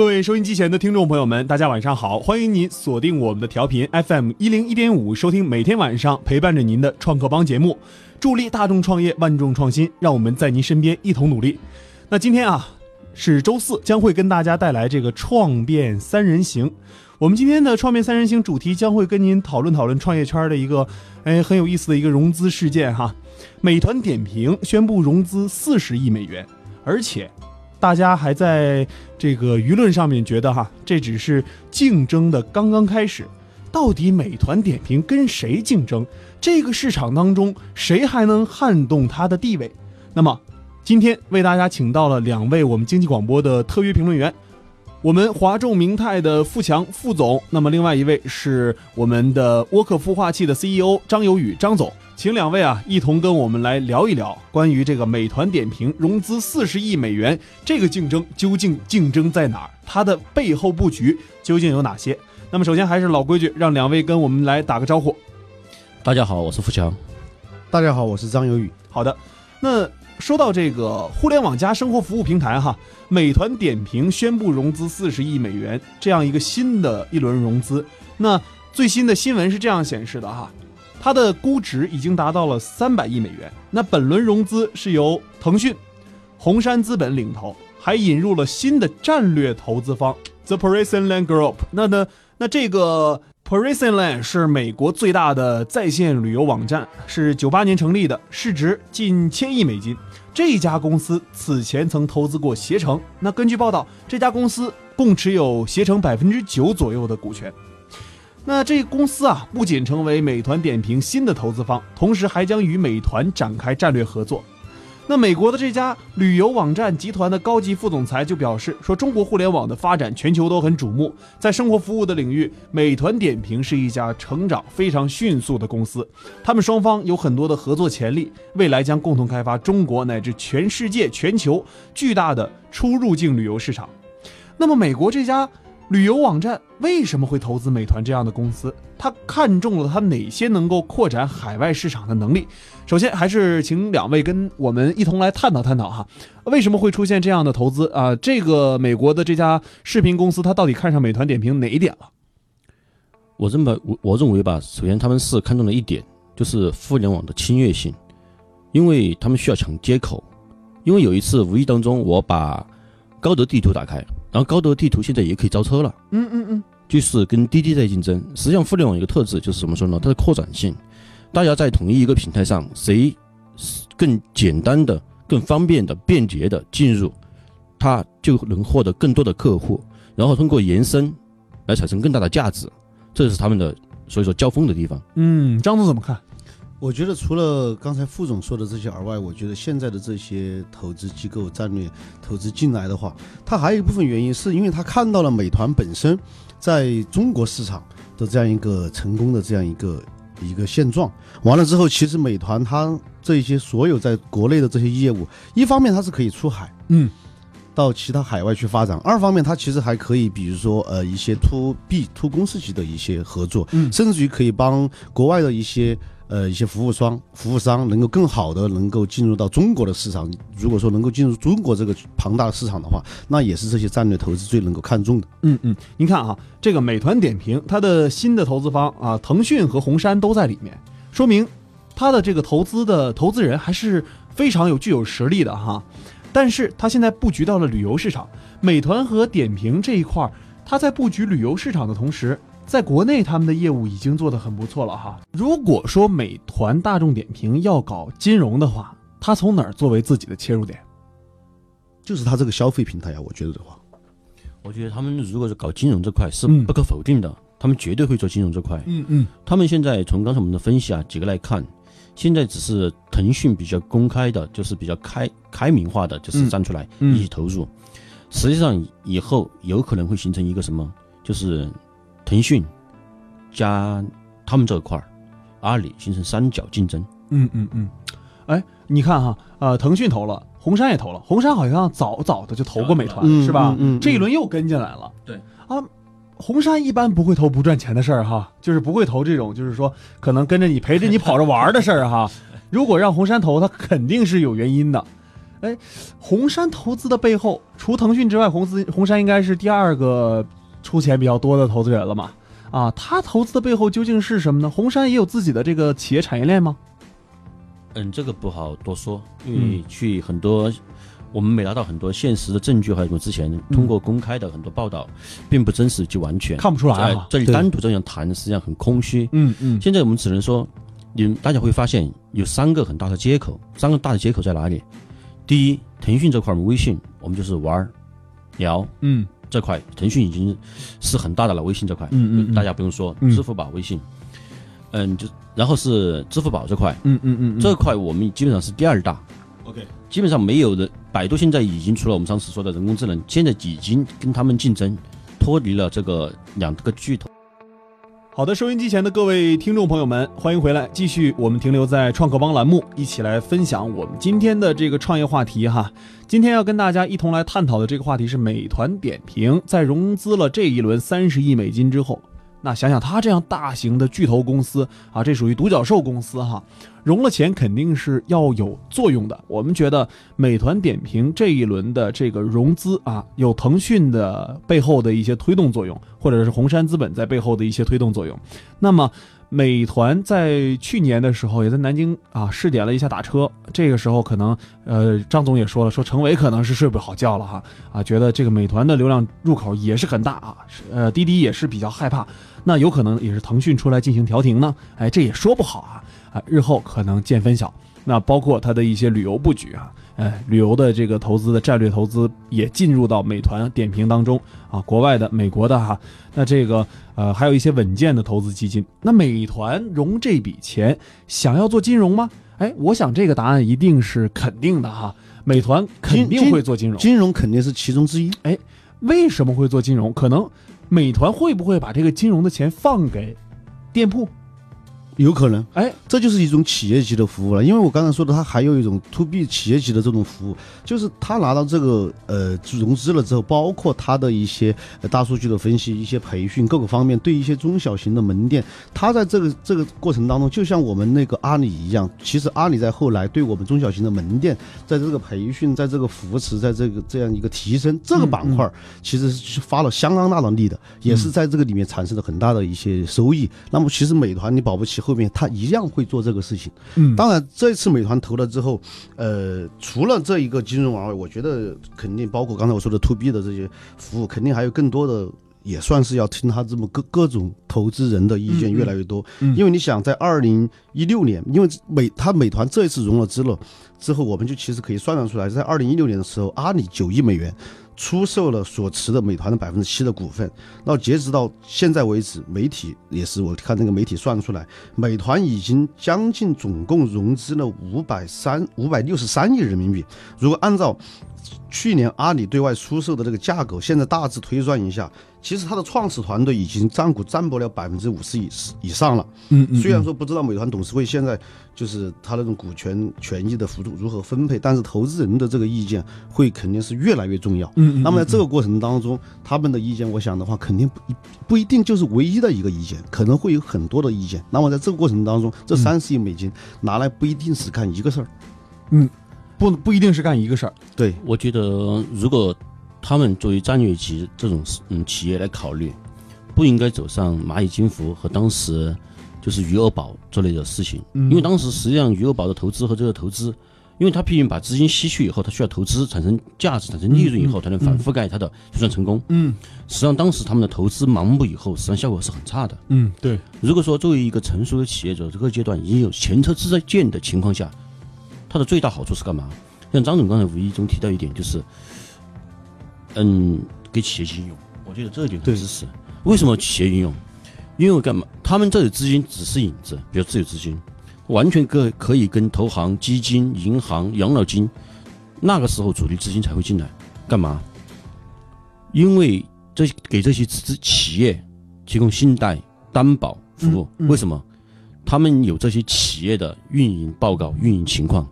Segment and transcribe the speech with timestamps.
[0.00, 2.18] 各位收音机前的听众朋友们，大家晚上好！
[2.18, 7.76] 欢迎您锁定我们的调频 FM 一零一点五，收听每天晚上陪伴着您的创客帮节目，
[8.18, 11.58] 助力大众创业，万众创新，让我们在您身边一同努力。
[12.08, 12.66] 那今天啊
[13.12, 16.72] 是周四，将会跟大家带来这个创变三人行。
[17.18, 20.86] 我们今天的创变三人行主题将会跟您讨论讨论创业圈的一个
[21.24, 23.14] 哎很有意思的一个融资事件哈。
[23.60, 26.46] 美团点评宣布融资四十亿美元，
[26.86, 27.30] 而且。
[27.80, 28.86] 大家还在
[29.18, 33.26] 这个舆论上面觉得哈，这只是竞争的刚刚开始。
[33.72, 36.04] 到底美团点评跟谁竞争？
[36.40, 39.70] 这个市场当中谁还能撼动它的地位？
[40.12, 40.40] 那么，
[40.82, 44.34] 今天为大家请到了两位我们经济广播的特约评论员，
[45.02, 51.90] 我们华众明泰的富强副总，那么另外一位是我们的沃克孵化器的 CEO 张有宇张总。
[52.16, 59.70] 请两位啊一同跟我们来聊一聊关于这个美团点评融资四十亿美元这个竞争究竟竞争在哪儿？
[59.86, 62.18] 它的背后布局究竟有哪些？
[62.50, 65.16] 那么首先还是老规矩，让两位跟我们来打个招呼。
[66.02, 66.94] 大家好，我是富强。
[67.70, 68.70] 大家好，我是张有宇。
[68.90, 69.16] 好的，
[69.60, 69.88] 那
[70.20, 72.76] 说到这个互联网加生活服务平台哈，
[73.08, 77.84] 美团点评宣布融资四十亿美元这样一个新的一轮融资。
[78.18, 78.40] 那
[78.72, 80.50] 最新的新闻是这样显示的哈。
[81.02, 83.50] 它的估值已经达到了三百亿美元。
[83.70, 85.74] 那本轮融资是由腾讯、
[86.36, 91.54] 红杉资本领投，还引入了新的战略投资方 The Parisian Land Group。
[91.70, 93.18] 那呢，那这个
[93.50, 99.96] Parisland 是美国最大的在线旅游网站，是九八年成立的，市值近千亿美金。
[100.32, 103.00] 这家公司此前曾投资过携程。
[103.18, 107.52] 那根据报道，这家公司共持有携程百分之九左右的股权。
[108.44, 114.44] 那这公司啊，不仅成为美团点评新的投资方，同时还将与美团展开战略合作。
[115.10, 126.08] 那美国的这家旅游网站集团的高级副总裁就表示说，中国互联网的发展全球都很瞩目，在生活服务的领域，美团点评是一家成长非常迅速的公司。
[126.44, 133.88] 他们双方有很多的合作潜力，未来将共同开发中国乃至全世界、全球巨大的出入境旅游市场。
[134.56, 135.48] 那么，美国这家。
[135.88, 138.72] 旅游网站为什么会投资美团这样的公司？
[139.00, 142.46] 他看中了他哪些能够扩展海外市场的能力？
[142.84, 146.06] 首先，还是请两位跟我们一同来探讨探讨哈，
[146.44, 148.14] 为什么会出现这样的投资啊？
[148.16, 152.10] 这个美国的这家视频公司，他到底看上美团点评哪一点了？
[153.38, 156.04] 我认为，我我认为吧，首先他们是看中了一点，
[156.36, 157.94] 就是互联网的侵略性，
[158.72, 160.22] 因为他们需要抢接口。
[160.84, 162.66] 因为有一次无意当中，我把
[163.18, 163.96] 高德地图打开。
[164.30, 168.20] 然后高德地图现在也可以招车了，嗯嗯嗯，就是跟滴滴在竞争。
[168.34, 170.00] 实际上，互联网一个特质就是怎么说呢？
[170.02, 170.74] 它的扩展性，
[171.32, 173.16] 大家在同一一个平台上，谁
[173.96, 177.12] 更简单的、更方便的、便捷的进入，
[177.78, 179.80] 它就能获得更多的客户，
[180.16, 181.14] 然后通过延伸
[181.66, 182.68] 来产生更大的价值，
[183.14, 183.72] 这是他们的
[184.08, 185.00] 所以说交锋的地方。
[185.14, 186.18] 嗯，张总怎么看？
[186.80, 191.88] 我觉得除了刚才副总说的这些而外，我觉得现在的这些投资机构战略
[192.22, 193.14] 投资进来的话，
[193.44, 196.18] 它还有一部分原因是因为他看到了美团本身
[196.60, 197.82] 在中国市场
[198.16, 200.02] 的这样一个成功的这样一个
[200.42, 201.10] 一个现状。
[201.42, 207.10] 完了之后，其实美团它这些所有在国内的这些业务，一方面它是可以出海，嗯，
[207.74, 215.98] 到其他海外去发展；二方面它其实还可以，比如说呃一些 to B to 公司级的一些合作，嗯，甚至于可以帮国外的一些。
[216.30, 220.32] 呃，一些服务商、服务商能够更好的能够进入到中国的市场。
[220.56, 225.26] 如果说能够进入中国这个庞大的市场的话，那也是这些战略投资最能够看重的。
[225.42, 230.78] 嗯嗯，您看啊，这个美团点评它的新的投资方啊，腾讯和红杉都在里面，
[231.10, 231.44] 说明
[231.96, 235.82] 它的这个投资的投资人还是非常有具有实力的哈。
[236.32, 238.28] 但是它现在布局到了旅游市场，
[238.60, 240.30] 美团和点评这一块儿，
[240.64, 242.38] 它在布局旅游市场的同时。
[242.70, 245.18] 在国内，他们的业务已经做得很不错了哈。
[245.32, 250.78] 如果说美团、大众点评要搞金融的话，它从哪儿作为自己的切入点？
[252.00, 253.20] 就是它这个消费平台呀。
[253.20, 253.76] 我觉得的话，
[254.62, 258.80] 我觉得他们如果是搞金融这块是不可否定的，他们绝对会做金融这块。
[258.86, 259.26] 嗯嗯。
[259.44, 261.66] 他们现在从刚才我们的分析啊几个来看，
[262.14, 267.66] 现在只是腾讯比较公开的，就是比较开开明化的，就是站出来一起投入。
[268.30, 270.88] 实际上以后有可能会形成一个什么，
[271.24, 271.68] 就是。
[272.30, 272.64] 腾讯
[273.52, 274.00] 加
[274.46, 275.02] 他们这块儿，
[275.62, 277.04] 阿里形成三角竞争。
[277.30, 277.88] 嗯嗯嗯，
[278.46, 283.74] 哎，你看哈，呃，腾讯投了，红杉也投了，红杉好像早早的就投过美团，是吧？
[283.80, 285.10] 嗯，这一轮又跟进来了。
[285.24, 285.82] 对啊，
[286.36, 292.30] 红杉一般不会投不赚钱的事儿哈，就是不会投这种，就是说可能跟着你陪着你跑着玩的事儿哈。
[292.70, 295.04] 如果让红杉投，他肯定是有原因的。
[295.62, 295.76] 哎，
[296.20, 300.46] 红杉投资的背后，除腾讯之外，红资红杉应该是第二个
[300.82, 302.30] 出钱比较多的投资人了嘛？
[302.70, 304.70] 啊，他投资的背后究竟是什么呢？
[304.70, 306.76] 红杉也有自己的这个企业产业链吗？
[307.94, 310.72] 嗯，这个不好多说，因为去很多，
[311.32, 315.08] 我们没拿到很多现实的证据，还有什么之前通过公开的很多报道，
[315.48, 317.26] 并不真实就完全看不出来啊。
[317.28, 319.28] 这里单独这样谈，实际上很空虚。
[319.32, 320.64] 嗯嗯现在我们只能说，
[321.12, 324.80] 你们大家会发现有三个很大的接口，三个大的接口在哪里？
[325.44, 327.90] 第一，腾讯这块儿，微信我们就是玩儿、
[328.58, 330.56] 聊嗯这块，腾讯已经
[331.00, 333.30] 是很大的了，微信这块，嗯嗯，大家不用说，嗯。
[333.34, 334.00] 支付宝、微信，
[334.92, 339.20] 嗯，就然后是支付宝这块，嗯嗯嗯这块我们基本上是第二大
[339.64, 339.86] ，OK。
[340.08, 340.88] 基本上没有人。
[341.12, 344.96] 百度现在已经除了我们上次说的人工智能，现在已经跟他们竞争，
[345.40, 347.28] 脱离了这个两个巨头。
[348.32, 355.90] 好的，收音机前的各位听众朋友们，欢迎回来，继续我们停留在创客帮栏目，一起来分享我们今天的这个创业话题哈。
[356.28, 362.22] 今天要跟大家一同来探讨的这个话题是美团点评在融资了这一轮三十亿美金之后，
[362.62, 366.62] 那想想它这样大型的巨头公司啊，这属于独角兽公司哈，
[367.04, 369.38] 融了钱肯定是要有作用的。
[369.46, 378.38] 我们觉得美团点评这一轮的这个融资啊，有腾讯的背后的一些推动作用，或者是红杉资本在背后的一些推动作用。
[378.78, 379.10] 那么，
[379.52, 387.60] 美团在去年的时候也在南京啊试点了一下打车，这个时候可能呃张总也说了，说程伟可能是睡不好觉了哈
[387.90, 390.56] 啊，觉得这个美团的流量入口也是很大啊，
[390.92, 392.24] 呃滴滴也是比较害怕，
[392.64, 396.02] 那有可能也是腾讯出来进行调停呢，哎，这也说不好啊
[396.32, 397.72] 啊，日后可能见分晓。
[398.04, 404.40] 那包括它的一些旅游布局啊，哎，旅游的这个投资的战略投资也进入到美团点评当中
[404.70, 405.98] 啊，国外的、美国的哈，
[406.34, 408.84] 那这个呃还有一些稳健的投资基金。
[409.02, 410.98] 那美团融这笔钱，
[411.28, 412.30] 想要做金融吗？
[412.56, 415.14] 哎，我想这个答案一定是肯定的哈，
[415.44, 416.98] 美团肯定会做金融。
[416.98, 418.30] 金融肯定是其中之一。
[418.42, 418.56] 哎
[419.00, 420.12] 为什么会做金融？
[420.12, 420.46] 可能
[420.90, 423.36] 美团会不会把这个金融的钱放给
[423.92, 424.28] 店铺？
[425.16, 427.62] 有可能，哎，这就是一种企业级的服务了。
[427.62, 438.64] 因为我刚才说的，它还有一种 to B 企业级的这种服务，就是他拿到这个呃融资了之后，包括他的一些呃大数据的分析、一些培训各个方面，对一些中小型的门店，
[438.94, 448.70] 他在这个这个过程当中，就像我们那个阿里一样，其实阿里在后来对我们中小型的门店，在这个培训、在这个扶持、在这个这样一个提升这个板块，
[449.02, 453.48] 其实是发了相当大的力的，也是在这个里面产生了很大的一些收益。
[453.70, 456.70] 那么其实美团你保不齐后面他一样会做这个事情。
[456.96, 458.80] 嗯当然，这次美团投了之后，
[459.16, 465.28] 呃，除了这一个金融网外，我觉得肯定包括刚才我说的 to B 的这些服务，肯定还有更多的。
[465.62, 473.58] 也算是要听他这么各各种投资人的意见越来越多，嗯因为你想在二零一六年，因为美他美团这一次融了资了
[473.98, 477.54] 之后，我们就其实可以算算出来，在二零一六年的时候，阿里九亿美元
[478.00, 480.50] 出售了所持的美团的百分之七的股份，
[480.86, 484.66] 那截止到现在为止，媒体也是我看那个媒体算出来，
[484.96, 490.02] 美团已经将近总共融资了五百三五百六十三亿人民币。
[490.38, 490.96] 如果按照
[491.70, 495.10] 去年阿里对外出售的这个价格，现在大致推算一下，
[495.40, 498.48] 其实它的创始团队已经占股占不了百分之五十以
[498.80, 499.24] 以上了。
[499.50, 501.38] 嗯嗯，虽然说不知道美团董事会现在
[501.74, 507.68] 就是他那种股权权益的幅度如何分配，但是投资人的这个意见会肯定是越来越重要。
[507.76, 514.44] 嗯，嗯那么在这个过程当中，他们的意见，我想的话，肯定不一不一定就是唯一的一个意见，可能会有很多的意见。
[514.50, 516.50] 那么在这个过程当中，这三十亿美金
[516.80, 518.26] 拿来不一定是干一个事儿。
[519.60, 520.74] 不不一定是干一个事儿。
[520.96, 522.56] 对，我觉得，如果
[523.02, 525.92] 他们作为战略级这种嗯企业来考虑，
[526.54, 528.96] 不应该走上蚂蚁金服和当时
[529.42, 533.54] 就是余额宝这类的事情，嗯因为当时实际上余额宝的投资和这个投资，
[533.98, 539.20] 因为他毕竟把资金吸去以后，他需要投资产生价值、产生利润以后，才能反覆盖他的就算成功。
[539.28, 539.54] 嗯
[539.88, 542.78] 实际上，当时他们的投资盲目以后，实际上效果是很差的。
[542.88, 547.70] 嗯，对，如果说作为一个成熟的企业者，这个阶段已经有前车之鉴的情况下，
[548.50, 549.48] 它的最大好处是干嘛？
[549.92, 551.62] 像张总刚才无意中提到一点，就是，
[553.14, 555.86] 嗯，给企业进行用，我觉得这一点很对支持。
[556.24, 557.14] 为什么企业应用？
[557.76, 558.26] 因为干嘛？
[558.42, 560.78] 他们这里资金只是引子，比如自有资金，
[561.28, 564.68] 完全可可以跟投行、基金、银行、养老金，
[565.40, 566.90] 那个时候主力资金才会进来，
[567.26, 567.62] 干嘛？
[568.92, 571.42] 因为这给这些资企业
[571.86, 572.60] 提供信贷、
[572.92, 573.88] 担保服务。
[573.98, 574.44] 嗯嗯为什么？
[575.06, 578.28] 他们有这些企业的运营报告、运营情况，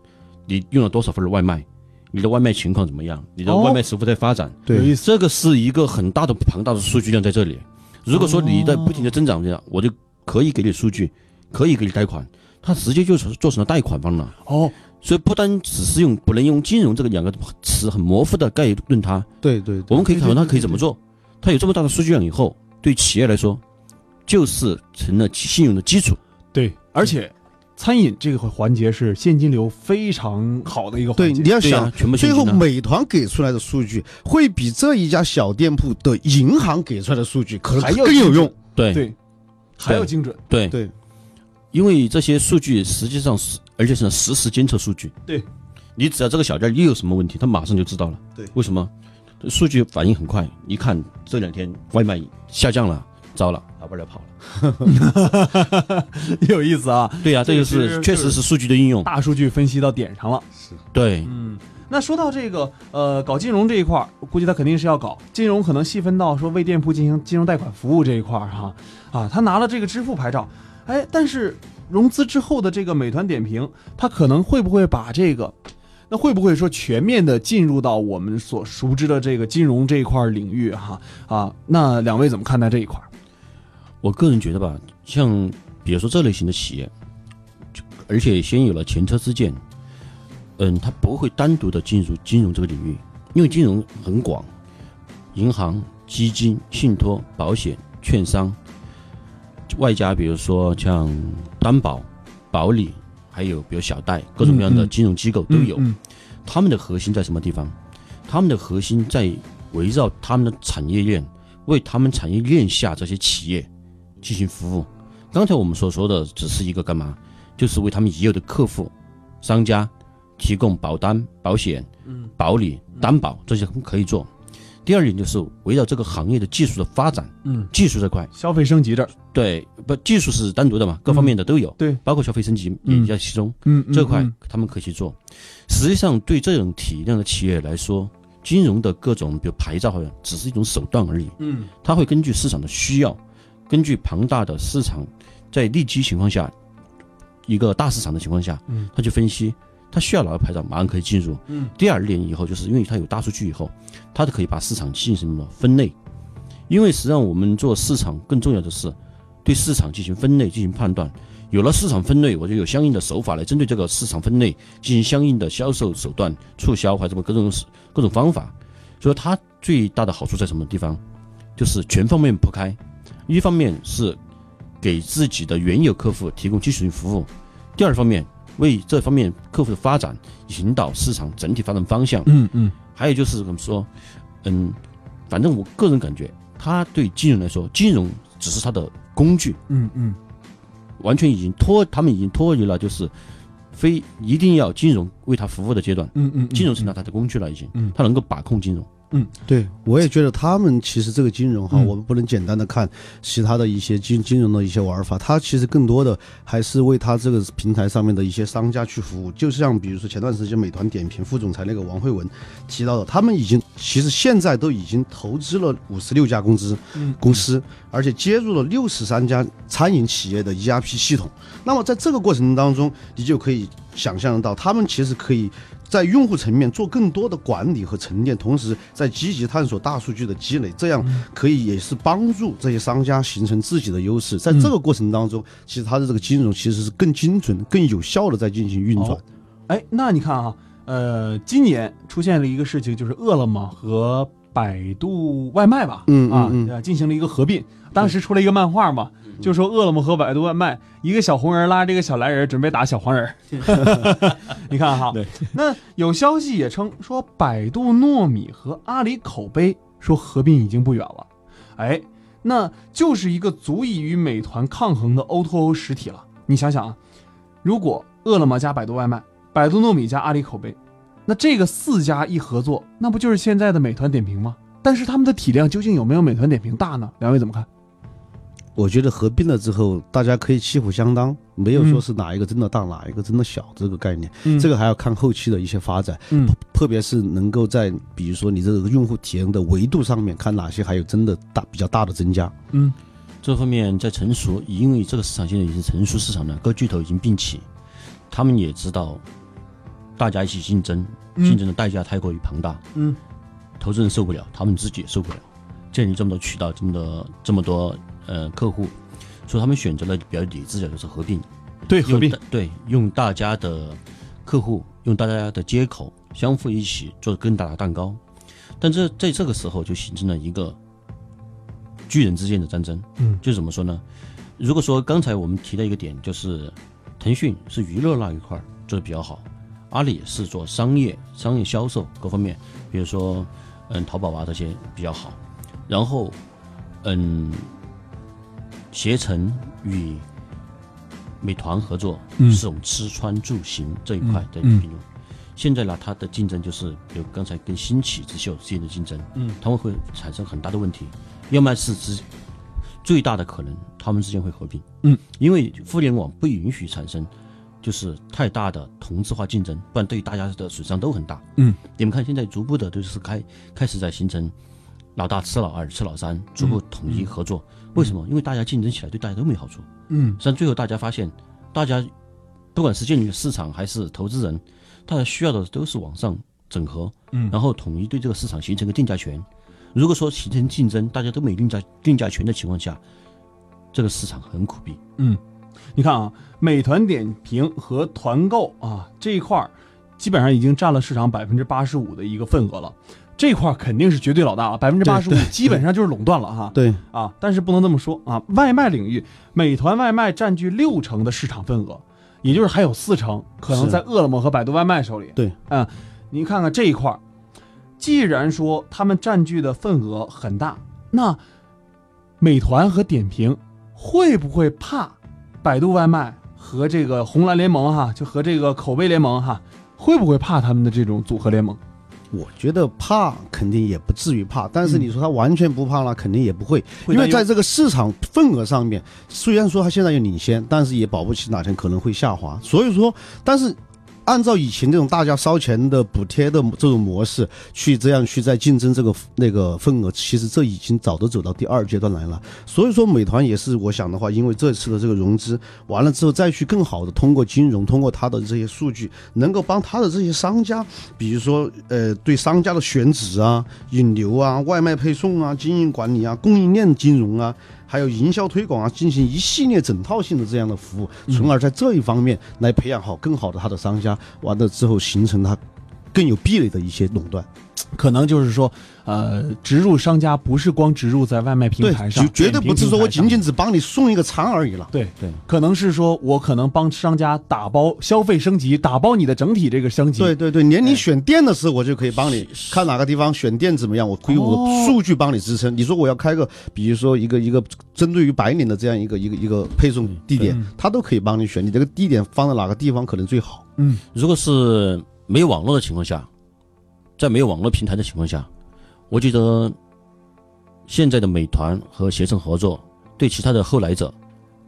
[0.48, 1.62] 你用了多少份的外卖，
[2.10, 4.50] 你的外卖情况怎么样，你的哦外卖是否在发展？
[4.66, 5.04] 有意思。
[5.04, 7.58] 这个是一个很大的庞大的数据量在这里。
[8.04, 9.90] 如果说你在不停的增长这样，我就
[10.24, 11.12] 可以给你数据，
[11.52, 12.26] 可以给你贷款，
[12.62, 14.34] 它直接就做成了贷款方了。
[14.46, 20.96] 哦，所以不单只是用不能用金融这个两个词很模糊的概论它，对对，对我们可以讨论它对对可以怎么做。
[21.42, 23.60] 它有这么大的数据量以后，对企业来说，
[24.24, 26.16] 就是成了信用的基础。
[26.52, 27.30] 对，而且
[27.78, 31.34] 餐饮这个环节是现金流非常好的一个，环节。
[31.34, 31.90] 对你要想。
[31.92, 38.52] 全部最后，美团给出来的数据会比这一家小店铺的银行给出来的数据可能还要更有用。
[38.74, 39.14] 对对，
[39.76, 40.36] 还要精准。
[40.48, 40.90] 对对，
[41.70, 45.12] 因为这些数据实际上是，而且是实时监测数据。
[45.24, 45.40] 对，
[45.94, 48.18] 你只要这个小店又有什么问题，他马上就知道了。
[48.34, 48.88] 对为什么？
[49.48, 53.06] 数据反应很快，一看这两天外卖下降了，
[53.38, 56.04] 糟了，老板就跑了。
[56.48, 59.04] 有意思啊，对呀、这个是确实是数据的应用。
[59.04, 60.42] 大数据分析到点上了。
[60.52, 61.56] 是对，嗯，
[61.88, 68.74] 那说到这个，呃，搞金融这一块儿，估计他肯定是要搞金融，可能细分到说为店铺进行金融贷款服务这一块儿哈，
[69.12, 70.48] 啊，他拿了这个支付牌照，
[70.86, 71.56] 哎，但是
[71.88, 75.54] 融资之后的这个美团点评，他可能会不会把这个，
[76.08, 81.00] 那会不会说全面的进入到我们所熟知的这个金融这一块领域哈？
[81.28, 83.07] 啊，那两位怎么看待这一块儿？
[84.00, 85.50] 我个人觉得吧，像
[85.82, 86.90] 比如说这类型的企业，
[88.06, 89.52] 而且先有了前车之鉴，
[90.58, 92.96] 嗯，它不会单独的进入金融这个领域，
[93.34, 94.44] 因为金融很广，
[95.34, 98.54] 银行、基金、信托、保险、券商，
[99.78, 101.10] 外加比如说像
[101.58, 102.00] 担保、
[102.50, 102.92] 保理，
[103.30, 105.76] 还有比如小贷，各种各样的金融机构都有。
[105.78, 105.94] 嗯
[106.50, 107.70] 他们的核心在什么地方？
[108.26, 109.30] 他们的核心在
[109.72, 111.22] 围绕他们的产业链，
[111.66, 113.70] 为他们产业链下这些企业
[114.20, 114.84] 进行服务。
[115.32, 117.16] 刚才我们所说的只是一个干嘛？
[117.56, 118.90] 就是为他们已有的客户、
[119.40, 119.88] 商家
[120.38, 124.26] 提供保单、保险、嗯保理、担保这些可以做。
[124.84, 133.52] 第二点就是围绕这个行业的技术的发展，嗯，技术这块，消费升级这儿，对，不技术是单独的嘛，各方面的都有，对，包括消费升级也嗯在其中。
[133.66, 135.14] 嗯，这块嗯他们可以去做。
[135.68, 138.08] 实际上，对这种体量的企业来说，
[138.42, 141.28] 金融的各种比如牌照好像只是一种手段而已。
[141.38, 143.14] 嗯它会根据市场的需要，
[143.68, 145.06] 根据庞大的市场
[145.52, 146.50] 在利基情况下，
[147.46, 149.54] 一个大市场的情况下，嗯他去分析
[149.90, 151.36] 他需要哪个牌照，马上可以进入。
[151.46, 153.70] 嗯第二点以后，就是因为它有大数据以后，
[154.14, 155.92] 它就可以把市场进行了分类。
[156.68, 158.92] 因为实际上我们做市场更重要的是
[159.42, 161.10] 对市场进行分类、进行判断。
[161.50, 167.50] 有了市场分类，我就有相应的手法来针对这个市场分类进行相应的销售手段、促销或者各种
[167.94, 168.52] 各种方法。
[169.00, 170.98] 所以它最大的好处在什么地方？
[171.56, 172.76] 就是全方面铺开。
[173.28, 174.16] 一方面是
[174.80, 177.24] 给自己的原有客户提供基础性服务，
[177.76, 178.24] 第二方面
[178.56, 180.16] 为这方面客户的发展
[180.58, 182.22] 引导市场整体发展方向。
[182.26, 183.86] 嗯嗯还有就是怎么说，
[184.44, 184.72] 嗯，
[185.28, 190.12] 反正我个人感觉，他对金融来说，金融只是他的工具，嗯嗯
[191.02, 193.08] 完全已经脱，他们已经脱离了就是
[193.70, 198.84] 非一定要金融为他服务的阶段，嗯嗯，金融成了他的工具了，已经，嗯他能够把控金融。
[199.46, 202.88] 对，我也觉得他们其实这个金融哈，嗯我们不能简单的看
[203.22, 209.32] 其他的一些金金融的一些玩法，它其实更多的还是为它这个平台上面的一些商家去服务。
[209.32, 212.28] 就像比如说前段时间美团点评副总裁那个王慧文
[212.66, 221.30] 提到的，他们已经其实现在都已经投资了五十六家公司嗯公司，而且接入了六十三家餐饮企业的 ERP 系统。
[221.64, 225.50] 那么在这个过程当中，你就可以想象得到，他们其实可以
[225.88, 231.04] 在用户层面做更多的管理和沉淀，同时在积极探索大数据的积累，这样
[231.34, 234.38] 可以也是帮助这些商家形成自己的优势。
[234.38, 239.20] 在这个过程当中，其实它的这个金融其实是更精准、更有效的在进行运转哦。
[239.68, 240.54] 哎，那你看啊，
[240.84, 247.64] 呃，今年出现了一个事情，就是饿了么和百度外卖吧，嗯啊进行了一个合并。
[247.92, 253.32] 当时出了一个漫画嘛，就说饿了么和百度外卖，一个小红人拉这个小蓝人准备打小黄人。
[254.68, 261.26] 你看哈，对，那有消息也称说，百度糯米和阿里口碑说合并已经不远了。
[261.76, 262.00] 哎，
[262.42, 266.24] 那就是一个足以与美团抗衡的 O2O 实体了。
[266.46, 266.96] 你想想啊，
[267.62, 270.76] 如果饿了么加百度外卖，百度糯米加阿里口碑，
[271.24, 274.56] 那这个四家一合作，那不就是现在的美团点评吗？
[274.82, 277.10] 但是他们的体量究竟有没有美团点评大呢？
[277.18, 277.64] 两位怎么看？
[278.78, 282.00] 我觉得合并了之后，大家可以旗鼓相当，没有说嗯。
[282.00, 284.30] 是哪一个真的大，哪一个真的小这个概念。
[284.44, 284.56] 嗯。
[284.56, 286.46] 这个还要看后期的一些发展，嗯。
[286.72, 292.48] 特别是能够在比如说你这个用户体验的维度上面，看哪些还有真的大比较大的增加。
[292.70, 292.92] 嗯。
[293.42, 297.60] 这方面在成熟，因为这个市场现在已经成熟市场了，各巨头已经并起，
[298.30, 299.18] 他们也知道
[300.16, 301.04] 大家一起竞争，
[301.34, 301.44] 嗯。
[301.44, 303.16] 竞争的代价太过于庞大，嗯。
[303.80, 305.38] 投资人受不了，他们自己也受不了，
[305.90, 307.96] 建立这么多渠道，这么多这么多
[308.28, 308.86] 呃客户，
[309.48, 311.40] 所以他们选择了比较理智的，就是合并，
[311.88, 312.30] 对合并。
[312.50, 313.96] 对用大家的
[314.44, 318.14] 客户用大家的接口相互一起做更大的蛋糕，
[318.78, 320.72] 但这在这个时候就形成了一个
[322.08, 323.02] 巨人之间的战争。
[323.16, 324.00] 嗯，就怎么说呢？
[324.56, 326.72] 如果说刚才我们提到一个点，就是
[327.18, 329.40] 腾讯是娱乐那一块做的比较好，
[329.90, 332.58] 阿里是做商业、商业销售各方面，
[332.90, 333.46] 比如说
[333.90, 335.32] 嗯淘宝啊这些比较好，
[335.86, 336.32] 然后
[337.04, 337.52] 嗯
[338.90, 339.52] 携程
[339.84, 340.16] 与
[341.40, 342.52] 美团合作嗯。
[342.52, 344.80] 是我们吃穿住行这一块的嗯。
[344.80, 344.98] 并用。
[345.56, 351.04] 现在呢，它的竞争就是比如刚才跟新起之秀之间的竞争，嗯，他们会产生很大的问题，
[351.50, 352.22] 要么是之
[353.02, 357.26] 最大的可能，他们之间会合并，嗯，因为互联网不允许产生
[357.82, 363.42] 就是太大的同质化竞争，不然对大家的损伤都很大，嗯，你们看现在逐步的都是开
[363.74, 364.48] 开始在形成
[365.14, 368.26] 老大吃老二吃老三，逐步统一合作，为什么？
[368.28, 371.30] 因为大家竞争起来对大家都没好处，嗯实际上最后大家发现，
[371.72, 372.04] 大家
[372.72, 374.60] 不管是建立市场还是投资人，
[375.04, 376.38] 大家需要的都是往上
[376.68, 379.42] 整合，嗯然后统一对这个市场形成一个定价权。
[379.94, 382.96] 如果说形成竞争，大家都没定价定价权的情况下，
[383.92, 384.96] 这个市场很苦逼。
[385.16, 385.36] 嗯，
[385.94, 389.70] 你看啊，美团点评和团购啊这一块儿，
[390.18, 392.94] 基本上已经占了市场百分之八十五的一个份额了。
[393.38, 396.70] 这块儿肯定是绝对老大了，百分之八十五基本上就是垄断了哈。
[396.74, 398.42] 对，啊，但是不能这么说啊。
[398.48, 402.00] 外卖领域，美团外卖占据六成的市场份额，
[402.42, 405.30] 也就是还有四成可能在饿了么和百度外卖手里。
[405.36, 405.86] 对，嗯，
[406.30, 407.20] 您看看这一块儿，
[407.96, 410.76] 既然说他们占据的份额很大，
[411.12, 411.38] 那
[412.40, 413.56] 美团和点评
[413.94, 415.08] 会不会怕
[415.62, 419.60] 百度外卖和这个红蓝联盟哈，就和这个口碑联盟哈，
[419.96, 421.76] 会不会怕他们的这种组合联盟？
[422.30, 432.58] 我觉得怕肯定也不至于怕，但是嗯你说他完全不怕了，肯定也不会，因为在这个市场份额上面，虽然说他现在有领先，但是也保不齐哪天可能会下滑。
[432.62, 433.74] 所以说，但是
[434.28, 442.38] 按照以前这种大家烧钱的补贴的这种模式去这样去在竞争这个那个份额，其实这已经早都走到第二阶段来了。
[442.66, 450.84] 所以说，美团也是我想的话，因为这次的这个融资完了之后，再去更好的通过金融，通过它的这些数据，能够帮它的这些商家，
[451.16, 457.54] 比如说呃，对商家的选址啊、引流啊、外卖配送啊、经营管理啊、供应链金融啊。
[457.90, 465.56] 还有营销推广啊，进行一系列整套性的这样的服务，从而在这一方面来培养好更好的他的商家，完了之后形成他
[466.12, 467.44] 更有壁垒的一些垄断。
[467.96, 468.70] 可能就是说，
[469.06, 474.86] 呃，植入商家不是光植入在外卖平台，上，绝绝对不是说我仅仅只帮你送一个餐而已了。
[474.92, 480.18] 对对，可能是说我可能帮商家打包消费升级，打包你的整体这个升级。
[480.18, 485.74] 对对对，连你选店的时候，我就可以帮你看哪个地方选店怎么样，我可以我的数据帮你支撑。
[485.74, 487.62] 你说我要开个，比如说一个一个
[487.94, 491.64] 针对于白领的这样一个一个一个配送地点嗯，它都可以帮你选。
[491.64, 493.64] 你这个地点放在哪个地方可能最好？
[493.76, 496.26] 嗯如果是没有网络的情况下，
[497.18, 498.44] 在没有网络平台的情况下，
[499.10, 499.70] 我觉得
[500.86, 502.82] 现在的美团和携程合作
[503.18, 504.12] 对其他的后来者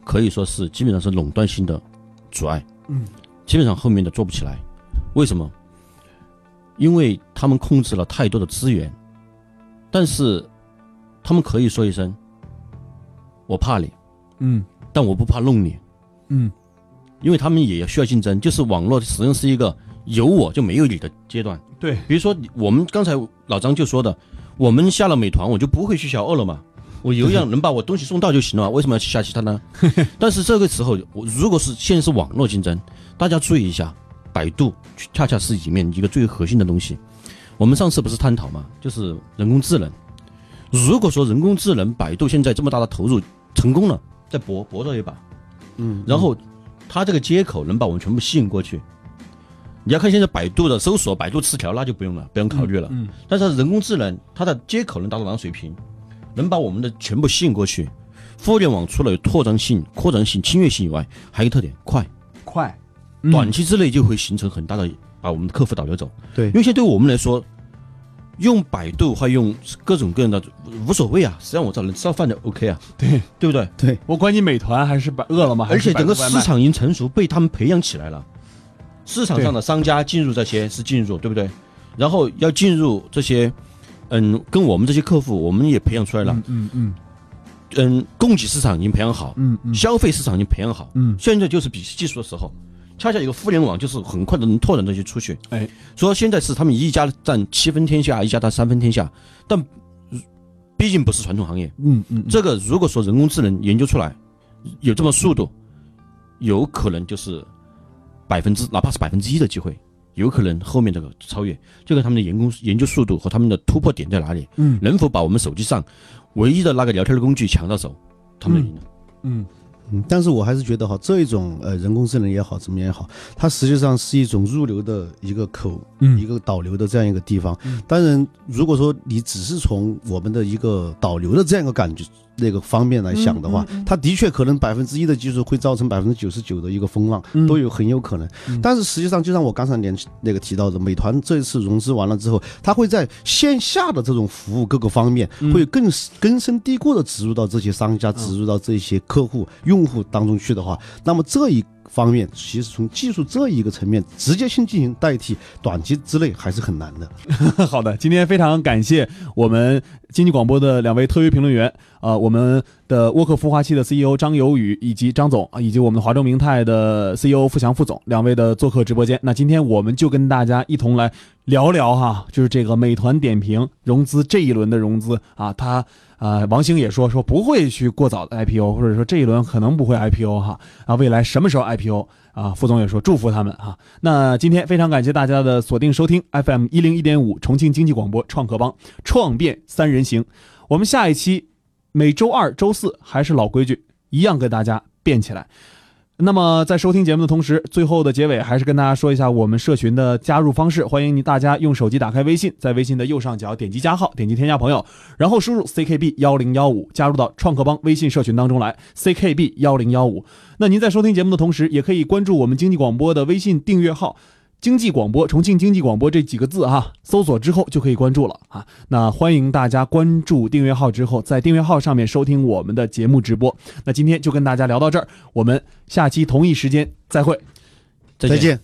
[0.05, 1.81] 可以说是基本上是垄断性的
[2.29, 3.05] 阻碍，嗯，
[3.45, 4.57] 基本上后面的做不起来。
[5.15, 5.51] 为什么？
[6.77, 8.91] 因为他们控制了太多的资源，
[9.89, 10.47] 但是
[11.23, 12.15] 他们可以说一声
[13.45, 13.91] “我怕你”，
[14.39, 15.77] 嗯但我不怕弄你。
[16.29, 16.51] 嗯
[17.21, 21.59] 因为他们也需要竞争，就是网络始终是一个有我就没有你的阶段。
[21.79, 23.13] 对，比如说我们刚才
[23.47, 24.15] 老张就说的，
[24.57, 26.59] 我们下了美团，我就不会去小饿了么，
[27.01, 29.59] 我有一样 能把我东西送到就行了嘛，为什么要去下其他呢？
[30.19, 32.79] 但是这个时候，我如果是现在是网络竞争，
[33.17, 33.93] 大家注意一下，
[34.31, 34.73] 百度
[35.13, 36.97] 恰恰是里面一个最核心的东西。
[37.57, 39.91] 我们上次不是探讨嘛，就是人工智能。
[40.71, 43.21] 如果说人工智能，百度现在这么大的投入
[43.53, 45.13] 成功了，再搏搏这一把，
[45.77, 46.35] 嗯，然后
[46.87, 48.79] 它这个接口能把我们全部吸引过去。
[49.83, 52.87] 你要看现在百度的搜索、百度词条，那就不用了，不用考虑了。
[52.91, 55.75] 嗯但是人工智能，它的接口能达到哪个水平？
[56.35, 57.89] 能把我们的全部吸引过去。
[58.43, 62.07] 互联网除了有拓展性、扩展性、侵略性以外，还有一个特点快，
[62.43, 62.75] 快，
[63.31, 64.89] 短期之内就会形成很大的
[65.19, 66.09] 把我们的客户导流走。
[66.33, 67.43] 对因为现在对我们来说，
[68.37, 70.41] 用百度或用各种各样的
[70.87, 73.69] 无所谓啊，实际上我只要能吃到饭就 OK 啊，对对不对？
[73.77, 78.25] 对我管你美团还是百饿了么，还是而且整个市场已经成熟，被他们培养起来了。
[79.05, 81.49] 市场上的商家进入这些是进入，对不对？
[81.97, 83.51] 然后要进入这些，
[84.09, 86.33] 嗯，跟我们这些客户，我们也培养出来了。
[86.47, 86.93] 嗯嗯嗯
[87.75, 92.51] 嗯，供给市场已经培养好，嗯嗯消费市场已经培养好，嗯现在就是比技术的时候。
[92.97, 95.35] 恰恰有个互联网，就是很快的能拓展这些出去。
[95.49, 99.11] 哎，说现在是他们一家占七分天下，一家占三分天下，
[99.47, 99.59] 但
[100.77, 101.65] 毕竟不是传统行业。
[101.77, 104.15] 嗯嗯，这个如果说人工智能研究出来
[104.81, 105.49] 有这么速度，
[106.37, 107.43] 有可能就是
[108.31, 109.77] 百分之哪怕是百分之一的机会，
[110.13, 111.53] 有可能后面这个超越，
[111.85, 114.79] 就看他们的研工研究速度和他们的突破点在哪里，嗯。
[114.81, 115.83] 能否把我们手机上
[116.35, 117.93] 唯一的那个聊天的工具抢到手，
[118.39, 118.81] 他们就赢了。
[119.23, 119.45] 嗯。
[119.93, 127.81] 嗯，但是我还是觉得哈，这一种呃人工智能也好，怎么样也好，它实际上是一种入流的一个口，一嗯个导流的这样一个地方嗯。
[127.85, 132.05] 当然，如果说你只是从我们的一个导流的这样一个感觉
[132.41, 137.47] 那个方面来想的话，它的确可能百分之一的技术会造成百分之九十九的一个风浪，嗯。
[137.47, 138.27] 都有很有可能。
[138.49, 138.59] 嗯。
[138.61, 145.53] 但是实际上，就像我刚才连那个提到的，美团这一次融资完了之后，它会在线下的这种服务各个方面，嗯。
[145.53, 157.09] 会更根深蒂固的植入到这些商家、植入到这些客户、用户当中去的话，那么这一方面，其实从技术这一个层面直接性进行代替，短期之内还是很难的。
[157.67, 169.19] 好的，今天非常感谢我们经济广播的两位特约评论员，呃，我们的沃克孵化器的 CEO 张有宇以及张总，啊以及我们的华中明泰的 CEO 付翔副总两位的做客直播间。
[169.21, 171.11] 那今天我们就跟大家一同来
[171.45, 175.85] 聊聊哈，就是这个美团点评融资这一轮的融资啊，它
[176.21, 182.53] 啊、王兴也说说不会去过早的 IPO，或者说这一轮可能不会 IPO 哈，啊，未来什么时候 IPO 啊？
[182.53, 183.75] 副总也说祝福他们哈。
[184.01, 188.71] 那今天非常感谢大家的锁定收听 FM 一零一点五重庆经济广播创客帮
[189.03, 190.23] 创变三人行，
[190.69, 191.49] 我们下一期
[191.91, 195.47] 每周二、周四还是老规矩，一样跟大家变起来。
[196.23, 204.85] 那么在收听节目的同时，最后的结尾还是跟大家说一下我们社群的加入方式，欢迎您大家用手机打开微信，在微信的右上角点击加号，点击添加朋友，
[205.17, 210.23] 然后输入 ckb 幺零幺五，加入到创客帮微信社群当中来，ckb 幺零幺五。
[210.59, 214.15] 那您在收听节目的同时，也可以关注我们经济广播的微信订阅号。
[214.61, 218.65] 经济广播，重庆经济广播这几个字哈，搜索之后就可以关注了啊。
[218.89, 223.57] 那欢迎大家关注订阅号之后，在订阅号上面收听我们的节目直播。
[223.85, 227.39] 那今天就跟大家聊到这儿，我们下期同一时间再会。
[228.19, 228.61] 再见。